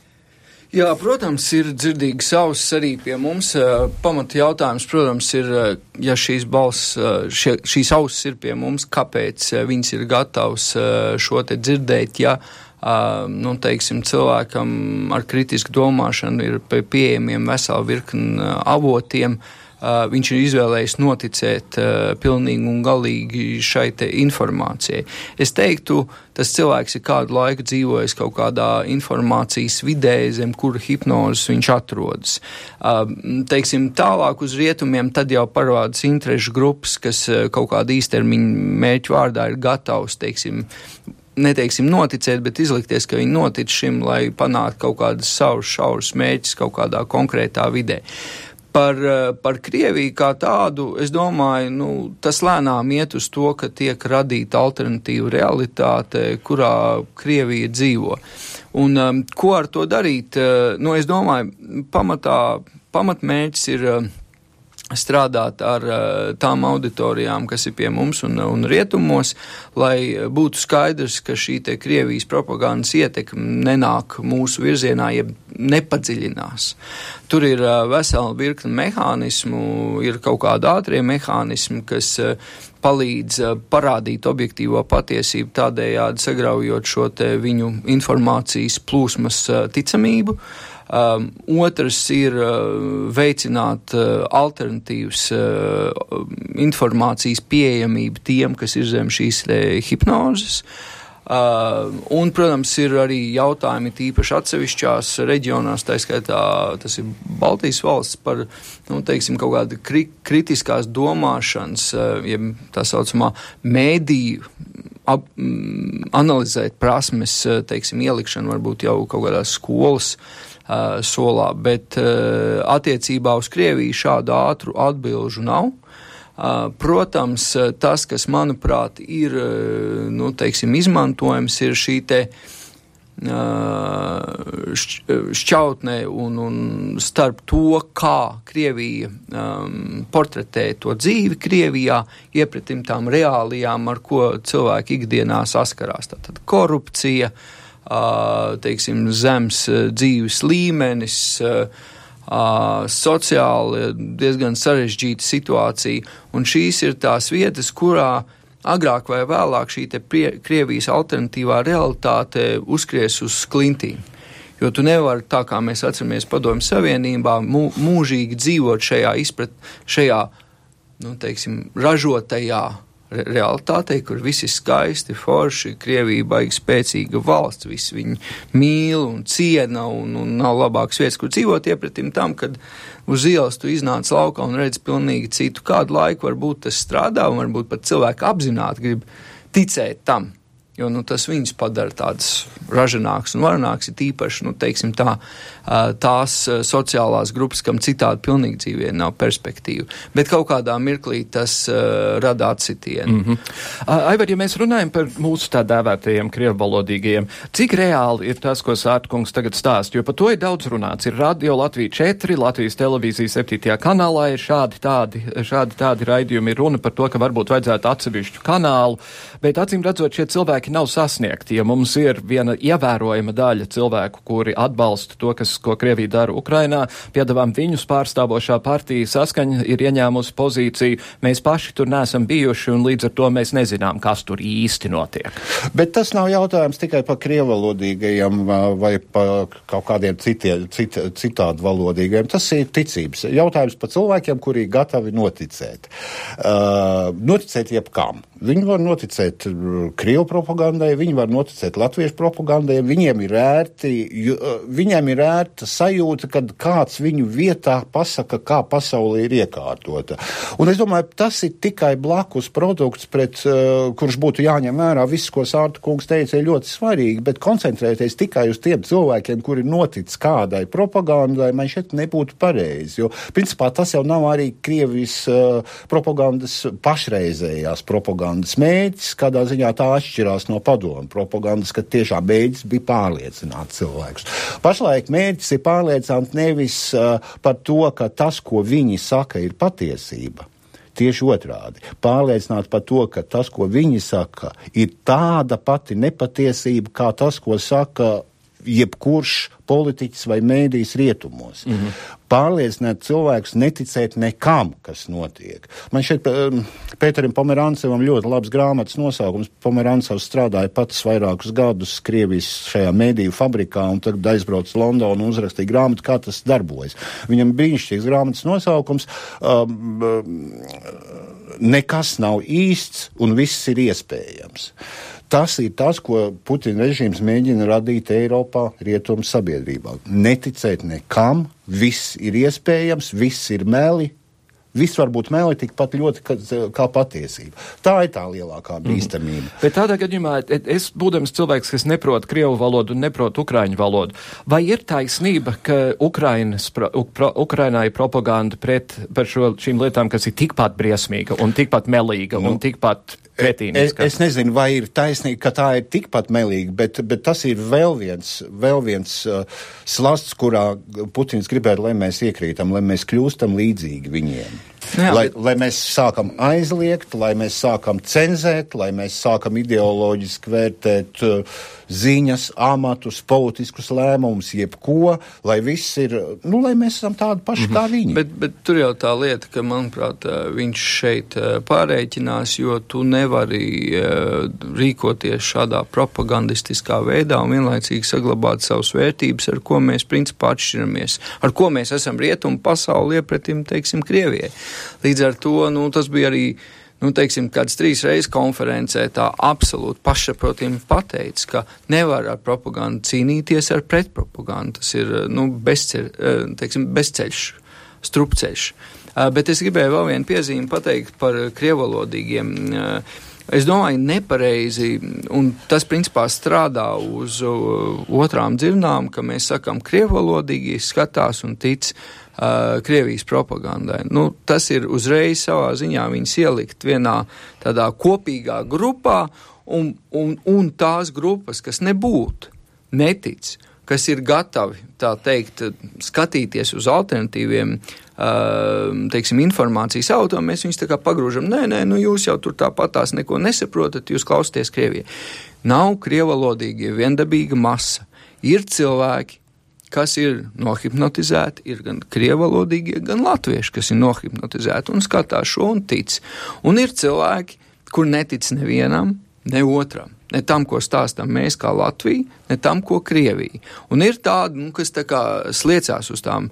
[0.72, 3.50] Jā, protams, ir dzirdīgas ausis arī pie mums.
[4.00, 5.50] Pamata jautājums, protams, ir,
[6.00, 6.94] ja šīs balss,
[7.28, 10.70] šie, šīs ausis ir pie mums, kāpēc viņas ir gatavs
[11.20, 12.38] šo te dzirdēt, ja
[13.28, 19.36] nu, teiksim, cilvēkam ar kritisku domāšanu ir pieejamiem vesela virkni avotiem.
[19.36, 21.86] Uh, viņš ir izvēlējies noticēt uh,
[22.22, 23.88] pilnīgi un galīgi šai
[24.22, 25.02] informācijai.
[25.42, 26.04] Es teiktu,
[26.36, 32.36] tas cilvēks ir kādu laiku dzīvojis kaut kādā informācijas vidē, zem kura hipnozes viņš atrodas.
[32.78, 33.04] Uh,
[33.50, 39.16] teiksim, tālāk uz rietumiem tad jau parādās interešu grupas, kas uh, kaut kāda īstermiņa mērķu
[39.16, 40.62] vārdā ir gatavs, teiksim,
[41.36, 46.58] neteiksim noticēt, bet izlikties, ka viņi notic šim, lai panāktu kaut kādas savus šaurus mērķus
[46.60, 48.02] kaut kādā konkrētā vidē.
[48.72, 51.88] Par, eh, par Krieviju kā tādu, es domāju, nu,
[52.24, 58.16] tas lēnām iet uz to, ka tiek radīta alternatīva realitāte, kurā Krievija dzīvo.
[58.80, 60.38] Un um, ko ar to darīt?
[60.40, 61.52] Uh, nu, es domāju,
[61.92, 62.38] pamatā,
[62.96, 64.10] pamatmērķis ir uh,
[64.98, 65.98] strādāt ar uh,
[66.40, 69.34] tām auditorijām, kas ir pie mums un, un rietumos,
[69.78, 76.72] lai būtu skaidrs, ka šī Krievijas propagandas ietekme nenāk mūsu virzienā, jeb nepadziļinās.
[77.30, 82.16] Tur ir vesela virkne mehānismu, ir kaut kādi ātrie mehānismi, kas
[82.82, 83.38] palīdz
[83.70, 87.08] parādīt objektīvo patiesību, tādējādi sagraujot šo
[87.42, 89.44] viņu informācijas plūsmas
[89.76, 90.34] ticamību.
[90.34, 96.18] Uh, Um, otrs ir uh, veicināt uh, alternatīvas uh,
[96.60, 99.46] informācijas pieejamību tiem, kas ir zem šīs
[99.88, 100.58] hipnozes.
[101.22, 106.42] Uh, un, protams, ir arī jautājumi tīpaši atsevišķās reģionās, tā skaitā
[106.82, 107.08] tas ir
[107.40, 108.44] Baltijas valsts par,
[108.90, 113.30] nu, teiksim, kaut kādu kri kritiskās domāšanas, uh, jeb tā saucamā
[113.64, 114.44] mēdīju
[115.08, 121.98] ap, mm, analizēt prasmes, uh, teiksim, ielikšanu varbūt jau kaut kādās skolas uh, solā, bet
[122.00, 125.72] uh, attiecībā uz Krieviju šādu ātru atbilžu nav.
[126.80, 127.44] Protams,
[127.78, 129.34] tas, kas manuprāt ir
[130.10, 132.61] nu, teiksim, izmantojams, ir šī te, uh,
[135.32, 136.56] šķautne un, un
[137.02, 142.02] starp to, kā Krievija um, portretē to dzīvi Krievijā,
[142.34, 146.10] iepratim tām reālijām, ar ko cilvēki ikdienā saskarās.
[146.10, 147.62] Tātad korupcija, uh,
[148.62, 151.18] teiksim, zems dzīves līmenis,
[152.92, 156.04] sociāli diezgan sarežģīta situācija.
[156.32, 158.24] Un šīs ir tās vietas, kurā
[158.62, 164.00] agrāk vai vēlāk šī prie, Krievijas alternatīvā realitāte uzkries uz klintīm.
[164.62, 169.50] Jo tu nevari, tā kā mēs atceramies Padomju Savienībā, mū, mūžīgi dzīvot šajā izprat,
[169.90, 170.20] šajā,
[171.02, 172.62] nu, teiksim, ražotajā
[173.12, 178.18] realitātei, kur viss ir skaisti, forši, Krievija baigi spēcīga valsts, visi viņu
[178.58, 182.58] mīl un ciena un, un nav labāks vietas, kur dzīvot iepratim tam, kad
[183.06, 187.42] uz ielas tu iznāc laukā un redz pilnīgi citu kādu laiku, varbūt tas strādā un
[187.44, 189.10] varbūt pat cilvēki apzināti grib
[189.52, 190.32] ticēt tam.
[190.80, 195.16] Jo nu, tas viņus padara tādus ražīgākus un varonākus, ir īpaši nu, tā,
[196.00, 199.84] tās sociālās grupas, kam citādi pilnīgi dzīvē nav perspektīva.
[200.16, 203.12] Bet kaut kādā mirklī tas uh, rada atsitienu.
[203.12, 203.36] Mm -hmm.
[203.86, 209.32] Aivar, ja mēs runājam par mūsu tā dēvētajiem krievvalodīgajiem, cik reāli ir tas, ko Sārtkungs
[209.32, 209.94] tagad stāst?
[209.94, 211.06] Jo par to ir daudz runāts.
[211.06, 213.76] Ir radio Latvija 4, Latvijas televīzija 7.
[213.76, 216.50] kanālā ir šādi tādi, šādi tādi raidījumi.
[216.50, 218.98] Ir runa par to, ka varbūt vajadzētu atsevišķu kanālu,
[219.42, 221.56] bet acīm redzot, šie cilvēki cilvēki nav sasniegti.
[221.56, 226.88] Ja mums ir viena ievērojama daļa cilvēku, kuri atbalsta to, kas, ko Krievija dara Ukrainā,
[227.12, 233.08] piedāvām viņus pārstāvošā partija saskaņa ir ieņēmusi pozīciju, mēs paši tur neesam bijuši un līdz
[233.08, 235.32] ar to mēs nezinām, kas tur īsti notiek.
[235.74, 238.44] Bet tas nav jautājums tikai par krievalodīgajiem
[238.78, 242.30] vai par kaut kādiem citiem, cit, citādi valodīgajiem.
[242.30, 245.90] Tas ir ticības jautājums par cilvēkiem, kuri gatavi noticēt.
[246.38, 248.22] Uh, noticēt jebkam.
[248.42, 249.46] Viņi var noticēt
[249.98, 253.92] Krievu propagandai, viņi var noticēt latviešu propagandai, viņiem ir ērti,
[254.66, 260.18] viņiem ir ērta sajūta, kad kāds viņu vietā pasaka, kā pasaule ir iekārtota.
[260.58, 265.06] Un es domāju, tas ir tikai blakus produkts, pret, uh, kurš būtu jāņem vērā.
[265.10, 269.62] Viss, ko Sārta kungs teica, ir ļoti svarīgi, bet koncentrēties tikai uz tiem cilvēkiem, kuri
[269.66, 272.98] notic kādai propagandai, man šeit nebūtu pareizi.
[273.04, 279.72] Jo, principā, tas jau nav arī Krievijas uh, propagandas pašreizējās propagandas propagandas mēģis, kādā ziņā
[279.76, 284.24] tā atšķirās no padomu propagandas, ka tiešām mēģis bija pārliecināt cilvēkus.
[284.62, 290.48] Pašlaik mēģis ir pārliecināt nevis uh, par to, ka tas, ko viņi saka, ir patiesība.
[290.96, 297.12] Tieši otrādi- pārliecināt par to, ka tas, ko viņi saka, ir tāda pati nepatiesība, kā
[297.16, 298.22] tas, ko saka
[298.66, 299.36] jebkurš
[299.68, 301.64] politiķis vai mēdījis rietumos.
[301.66, 302.00] Mm -hmm.
[302.32, 305.68] Pārliecināt cilvēkus neticēt nekam, kas notiek.
[305.92, 306.64] Man šeit um,
[306.98, 309.50] Pēterim Pomerancevam ļoti labs grāmatas nosaukums.
[309.62, 315.68] Pomeranцevs strādāja pats vairākus gadus Krievijas šajā mēdīju fabrikā un tad aizbrauca Londonu un uzrakstīja
[315.68, 316.96] grāmatu, kā tas darbojas.
[317.28, 319.06] Viņam brīnišķīgs grāmatas nosaukums.
[319.40, 320.50] Um, um,
[321.60, 324.72] nekas nav īsts un viss ir iespējams.
[325.32, 329.96] Tas ir tas, ko Putina režīms mēģina radīt Eiropā, rietumu sabiedrībā.
[330.04, 334.10] Neticēt nekam, viss ir iespējams, viss ir meli,
[334.72, 336.34] Viss var būt meli tikpat ļoti kā,
[336.72, 337.52] kā patiesība.
[337.84, 338.86] Tā ir tā lielākā mhm.
[338.88, 339.44] bīstamība.
[339.44, 339.58] Mm.
[339.60, 344.16] Bet tādā gadījumā es, būdams cilvēks, kas neprot krievu valodu un neprot ukraiņu valodu,
[344.48, 350.26] vai ir taisnība, ka Ukrainas, Ukra, Ukrainā ir propaganda pret par šo, šīm lietām, kas
[350.30, 353.18] ir tikpat briesmīga un tikpat melīga nu, un tikpat
[353.80, 357.56] Es, es nezinu, vai ir taisnība, ka tā ir tikpat melīga, bet, bet tas ir
[357.56, 359.46] vēl viens, vēl viens uh,
[359.88, 360.74] slasts, kurā
[361.16, 364.60] Putins gribētu, lai mēs iekrītam, lai mēs kļūstam līdzīgi viņiem.
[364.98, 365.38] Jā, lai, bet...
[365.48, 372.48] lai mēs sākam aizliegt, lai mēs sākam cenzēt, lai mēs sākam ideoloģiski vērtēt uh, ziņas,
[372.56, 377.76] amatus, politiskus lēmumus, jebko, lai viss ir, nu, lai mēs esam tādi paši mm -hmm.
[377.76, 378.14] kā viņi.
[378.16, 383.04] Bet, bet tur jau tā lieta, ka, manuprāt, uh, viņš šeit uh, pārēķinās, jo tu
[383.04, 383.64] nevari
[384.00, 391.18] uh, rīkoties šādā propagandistiskā veidā un vienlaicīgi saglabāt savas vērtības, ar ko mēs principā atšķiramies,
[391.40, 394.50] ar ko mēs esam rietumu pasauli iepretim, teiksim, Krievijai.
[395.04, 396.56] Līdz ar to nu, tas bija arī
[397.02, 403.72] nu, teiksim, kāds trīs reizes konferencē tā absolūti pašsaprotami pateicis, ka nevar ar propagandu cīnīties
[403.74, 404.78] ar pretpropagandu.
[404.80, 407.42] Tas ir nu, bezceļ, eh, teiksim, bezceļš,
[408.06, 408.72] strupceļš.
[409.16, 412.74] Eh, bet es gribēju vēl vienu piezīmi pateikt par krievalodīgiem.
[412.74, 413.02] Eh,
[413.52, 421.42] es domāju, nepareizi, un tas principā strādā uz otrām dzirnām, ka mēs sakām, krievalodīgi skatās
[421.44, 422.21] un tic uh,
[422.82, 424.02] Krievijas propagandai.
[424.10, 427.22] Nu, tas ir uzreiz savā ziņā viņas ielikt vienā
[427.62, 429.26] tādā kopīgā grupā,
[429.66, 432.50] un, un, un tās grupas, kas nebūtu,
[432.98, 433.54] netic,
[433.88, 435.64] kas ir gatavi, tā teikt,
[436.02, 437.76] skatīties uz alternatīviem,
[439.12, 443.14] teiksim, informācijas avotiem, mēs viņus tā kā pagrūžam, nē, nē, nu jūs jau tur tāpatās
[443.18, 445.06] neko nesaprotat, jūs klausieties Krievijai.
[445.68, 448.06] Nav krievalodīgie viendabīga masa.
[448.42, 449.38] Ir cilvēki,
[449.92, 455.84] kas ir nohipnotizēti, ir gan krievalodīgie, gan latvieši, kas ir nohipnotizēti un skatās šo un
[455.88, 456.18] tic.
[456.66, 457.60] Un ir cilvēki,
[457.92, 460.12] kur netic nevienam, ne otram.
[460.32, 463.60] Ne tam, ko stāstām mēs, kā Latvija, ne tam, ko Krievija.
[463.92, 465.04] Un ir tādi, nu, kas tā
[465.52, 466.48] sliecās uz tām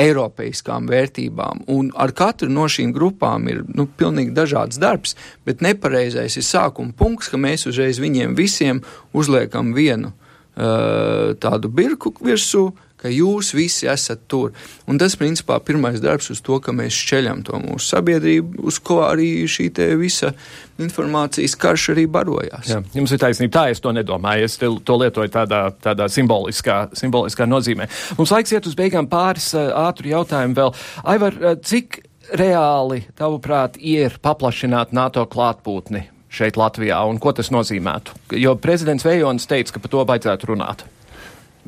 [0.00, 5.14] eiropeiskām vērtībām, un ar katru no šīm grupām ir nu, pilnīgi dažāds darbs,
[5.46, 8.82] bet nepareizais ir sākuma punkts, ka mēs uzreiz viņiem visiem
[9.14, 10.29] uzliekam vienu uh,
[10.60, 12.68] tādu birku virsū,
[13.00, 14.52] ka jūs visi esat tur.
[14.90, 18.80] Un tas, principā, ir pirmais darbs uz to, ka mēs šķeļam to mūsu sabiedrību, uz
[18.84, 19.70] ko arī šī
[20.00, 20.34] visa
[20.80, 22.68] informācijas karš arī barojās.
[22.70, 24.44] Jā, jums ir taisnība, tā es to nedomāju.
[24.44, 27.88] Es to lietoju tādā, tādā simboliskā, simboliskā nozīmē.
[28.18, 30.72] Mums laiks iet uz beigām pāris uh, ātru jautājumu vēl.
[31.14, 32.02] Aivar, uh, cik
[32.36, 38.16] reāli, tavuprāt, ir paplašināt NATO klātbūtni šeit Latvijā un ko tas nozīmētu?
[38.38, 40.86] Jo prezidents Vējons teica, ka par to vajadzētu runāt.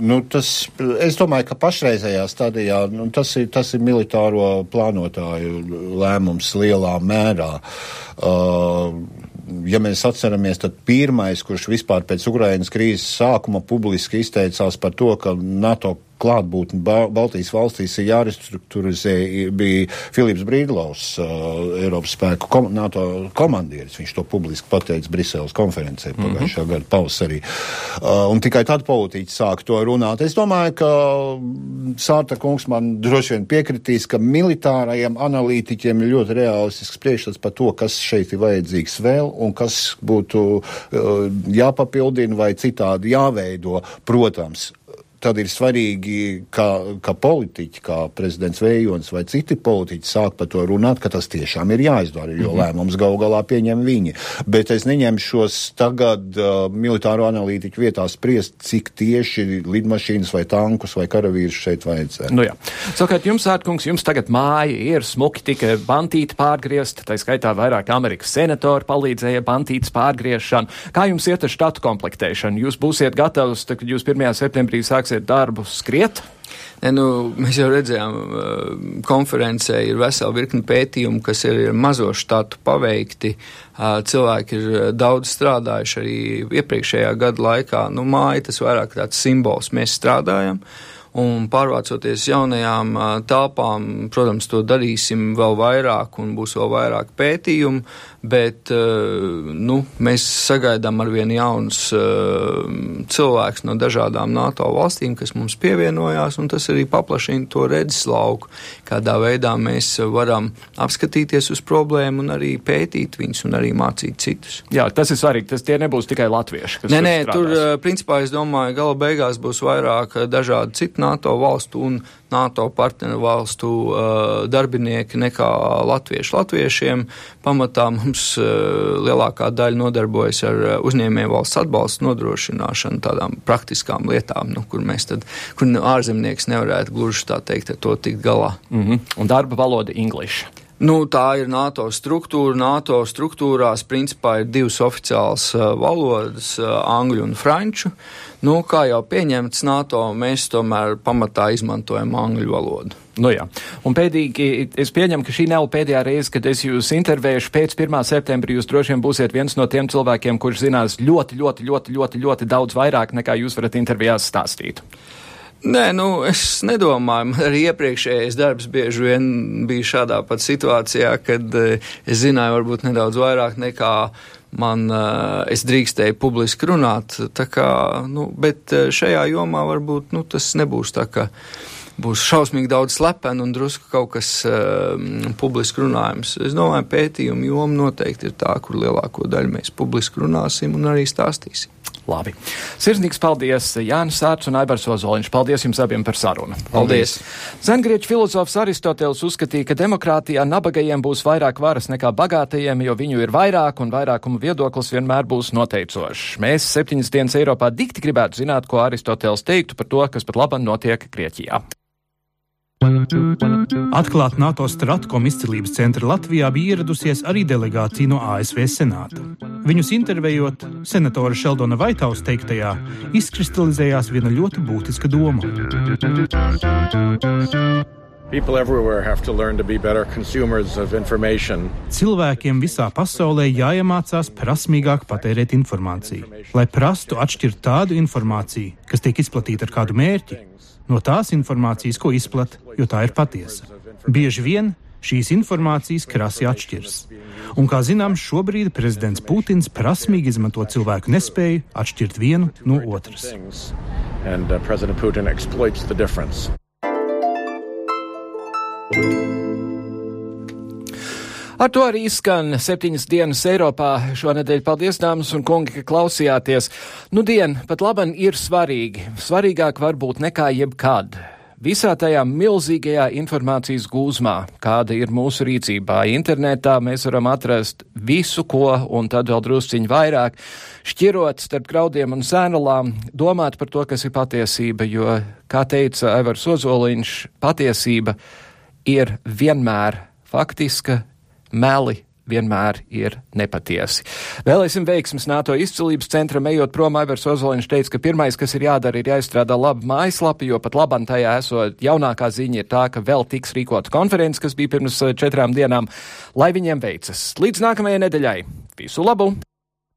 [0.00, 0.48] Nu, tas,
[1.04, 5.60] es domāju, ka pašreizējā stadijā nu, tas, ir, tas ir militāro plānotāju
[6.00, 7.50] lēmums lielā mērā.
[8.16, 8.96] Uh,
[9.68, 15.12] ja mēs atceramies, tad pirmais, kurš vispār pēc Ukrainas krīzes sākuma publiski izteicās par to,
[15.20, 19.14] ka NATO klātbūtni ba Baltijas valstīs ir jārestruktūrizē,
[19.56, 23.04] bija Filips Brīdlaus, uh, Eiropas spēku kom NATO
[23.36, 23.98] komandieris.
[24.00, 26.22] Viņš to publiski pateica Briseles konferencē mhm.
[26.22, 26.72] pagājušā mm -hmm.
[26.72, 27.40] gada pavasarī.
[28.00, 30.22] Uh, un tikai tad politiķi sāk to runāt.
[30.22, 30.90] Es domāju, ka
[31.96, 37.72] Sārta kungs man droši vien piekritīs, ka militārajiem analītiķiem ir ļoti realistisks priekšstats par to,
[37.72, 40.62] kas šeit ir vajadzīgs vēl un kas būtu uh,
[41.46, 43.82] jāpapildina vai citādi jāveido.
[44.04, 44.72] Protams,
[45.22, 46.18] tad ir svarīgi,
[46.52, 51.28] ka, ka politiķi, kā prezidents Vējons vai citi politiķi sāk par to runāt, ka tas
[51.32, 52.62] tiešām ir jāizdara, jo mm -hmm.
[52.62, 54.14] lēmums gal galā pieņem viņi.
[54.46, 61.06] Bet es neņemšos tagad uh, militāro analītiķu vietā spriest, cik tieši lidmašīnas vai tankus vai
[61.06, 62.34] karavīrus šeit vajadzētu.
[62.34, 62.56] Nu jā.
[62.94, 68.32] Savukārt jums, Ārkungs, jums tagad māja ir smuki tika bantīti pārgriezt, tā skaitā vairāk Amerikas
[68.32, 70.68] senatori palīdzēja bantītas pārgriešanu.
[70.92, 72.58] Kā jums iet ar štatu komplektēšanu?
[72.66, 74.34] Jūs būsiet gatavs, tad, kad jūs 1.
[74.34, 76.22] septembrī sāksiet sāksiet darbu skriet?
[76.82, 82.58] Ne, nu, mēs jau redzējām, uh, konferencē ir vesela virkni pētījumu, kas ir mazo štatu
[82.64, 83.36] paveikti.
[83.78, 86.16] Uh, cilvēki ir daudz strādājuši arī
[86.58, 87.84] iepriekšējā gada laikā.
[87.94, 89.70] Nu, māja tas vairāk tāds simbols.
[89.72, 90.58] Mēs strādājam.
[91.20, 92.94] Un pārvācoties jaunajām
[93.28, 97.82] telpām, protams, to darīsim vēl vairāk un būs vēl vairāk pētījumu,
[98.32, 101.82] bet nu, mēs sagaidām arvien jaunus
[103.12, 108.48] cilvēkus no dažādām NATO valstīm, kas mums pievienojās, un tas arī paplašina to redzeslauku,
[108.88, 110.48] kādā veidā mēs varam
[110.80, 114.62] apskatīties uz problēmu un arī pētīt viņus un arī mācīt citus.
[114.72, 115.50] Jā, tas ir svarīgi.
[115.52, 116.86] Tas tie nebūs tikai latvieši.
[116.88, 117.52] Nē, nē, tur
[117.84, 121.98] principā es domāju, gala beigās būs vairāk dažādi citi NATO valstu un
[122.32, 123.98] NATO partneru valstu uh,
[124.48, 125.48] darbinieki nekā
[125.90, 126.34] latvieši.
[126.36, 127.04] Latviešiem
[127.44, 128.46] pamatā mums uh,
[129.04, 135.10] lielākā daļa nodarbojas ar uh, uzņēmēju valsts atbalstu nodrošināšanu, tādām praktiskām lietām, nu, kur mēs
[135.12, 135.28] tad,
[135.58, 138.54] kur ārzemnieks nevarētu gluži tā teikt ar to tikt galā.
[138.70, 139.00] Mm -hmm.
[139.16, 140.46] Un darba valoda English.
[140.82, 142.56] Nu, tā ir NATO struktūra.
[142.58, 146.66] NATO struktūrās principā ir divas oficiālas uh, valodas uh,-
[146.98, 147.92] angļu un franču.
[148.42, 152.98] Nu, kā jau pieņemts NATO, mēs tomēr pamatā izmantojam angļu valodu.
[153.22, 153.44] Nu jā.
[153.86, 154.46] Un pēdīgi,
[154.82, 157.52] es pieņemu, ka šī nav pēdējā reize, kad es jūs intervēšu.
[157.54, 157.98] Pēc 1.
[158.08, 162.22] septembra jūs droši vien būsiet viens no tiem cilvēkiem, kurš zinās ļoti, ļoti, ļoti, ļoti,
[162.24, 164.82] ļoti daudz vairāk nekā jūs varat intervijās stāstīt.
[165.62, 167.36] Nē, nu, es nedomāju.
[167.46, 169.26] Arī iepriekšējais darbs bieži vien
[169.70, 173.92] bija šādā pat situācijā, kad uh, es zināju varbūt nedaudz vairāk nekā
[174.58, 177.16] man uh, es drīkstēju publiski runāt.
[177.32, 177.68] Kā,
[178.08, 181.28] nu, bet eh, šajā jomā varbūt nu, tas nebūs tā, ka
[182.02, 184.96] būs šausmīgi daudz slepenu un drusku kaut kas uh,
[185.40, 186.38] publiski runājams.
[186.48, 191.06] Es domāju, pētījumu joma noteikti ir tā, kur lielāko daļu mēs publiski runāsim un arī
[191.08, 191.70] stāstīsim.
[192.10, 192.34] Labi.
[192.82, 195.30] Sirsnīgs paldies Jānis Sārts un Aibars Ozoliņš.
[195.32, 196.56] Paldies jums abiem par sarunu.
[196.72, 197.18] Paldies.
[197.62, 203.34] Zengrieķu filozofs Aristoteles uzskatīja, ka demokrātijā nabagajiem būs vairāk varas nekā bagātajiem, jo viņu ir
[203.34, 206.40] vairāk un vairākuma viedoklis vienmēr būs noteicošs.
[206.42, 210.66] Mēs septiņas dienas Eiropā dikti gribētu zināt, ko Aristoteles teiktu par to, kas pat labam
[210.66, 211.62] notiek Grieķijā.
[212.82, 219.22] Atklāt NATO Stratkom izcilības centra Latvijā bija ieradusies arī delegācija no ASV Senāta.
[219.68, 222.74] Viņus intervējot, senatora Sheldona Vaitaus teiktajā,
[223.14, 225.46] izkristalizējās viena ļoti būtiska doma.
[231.92, 239.68] Cilvēkiem visā pasaulē jāiemācās prasmīgāk patērēt informāciju, lai prastu atšķirt tādu informāciju, kas tiek izplatīta
[239.68, 240.38] ar kādu mērķi,
[240.88, 243.68] no tās informācijas, ko izplata, jo tā ir patiesa.
[244.08, 244.72] Bieži vien
[245.04, 246.96] šīs informācijas krasi atšķiras.
[247.60, 253.28] Un, kā zināms, šobrīd prezidents Putins prasmīgi izmanto cilvēku nespēju atšķirt vienu no otras.
[254.24, 254.56] And, uh,
[261.62, 264.64] Ar to arī izskan septiņas dienas Eiropā šonadēļ.
[264.66, 266.66] Paldies, dāmas un kungi, ka klausījāties.
[267.14, 269.04] Nu, dien pat laban ir svarīgi.
[269.22, 271.14] Svarīgāk varbūt nekā jebkad.
[271.62, 278.74] Visā tajā milzīgajā informācijas gūzmā, kāda ir mūsu rīcībā, internetā mēs varam atrast visu, ko,
[278.90, 280.42] un tad vēl drusciņi vairāk,
[280.82, 286.48] šķirot starp graudiem un sēnalām, domāt par to, kas ir patiesība, jo, kā teica Aivars
[286.56, 288.50] Ozoliņš, patiesība ir
[289.24, 290.00] vienmēr
[290.32, 291.02] faktiska,
[291.52, 294.04] meli vienmēr ir nepatiesi.
[294.46, 299.02] Vēlēsim veiksmes NATO izcilības centram, ejot prom, Aivars Ozoliņš teica, ka pirmais, kas ir jādara,
[299.02, 303.26] ir jāizstrādā laba mājaslapa, jo pat labam tajā esot jaunākā ziņa ir tā, ka vēl
[303.28, 305.90] tiks rīkota konferences, kas bija pirms četrām dienām,
[306.38, 307.32] lai viņiem veicas.
[307.42, 308.38] Līdz nākamajai nedēļai.
[308.78, 309.34] Visu labu!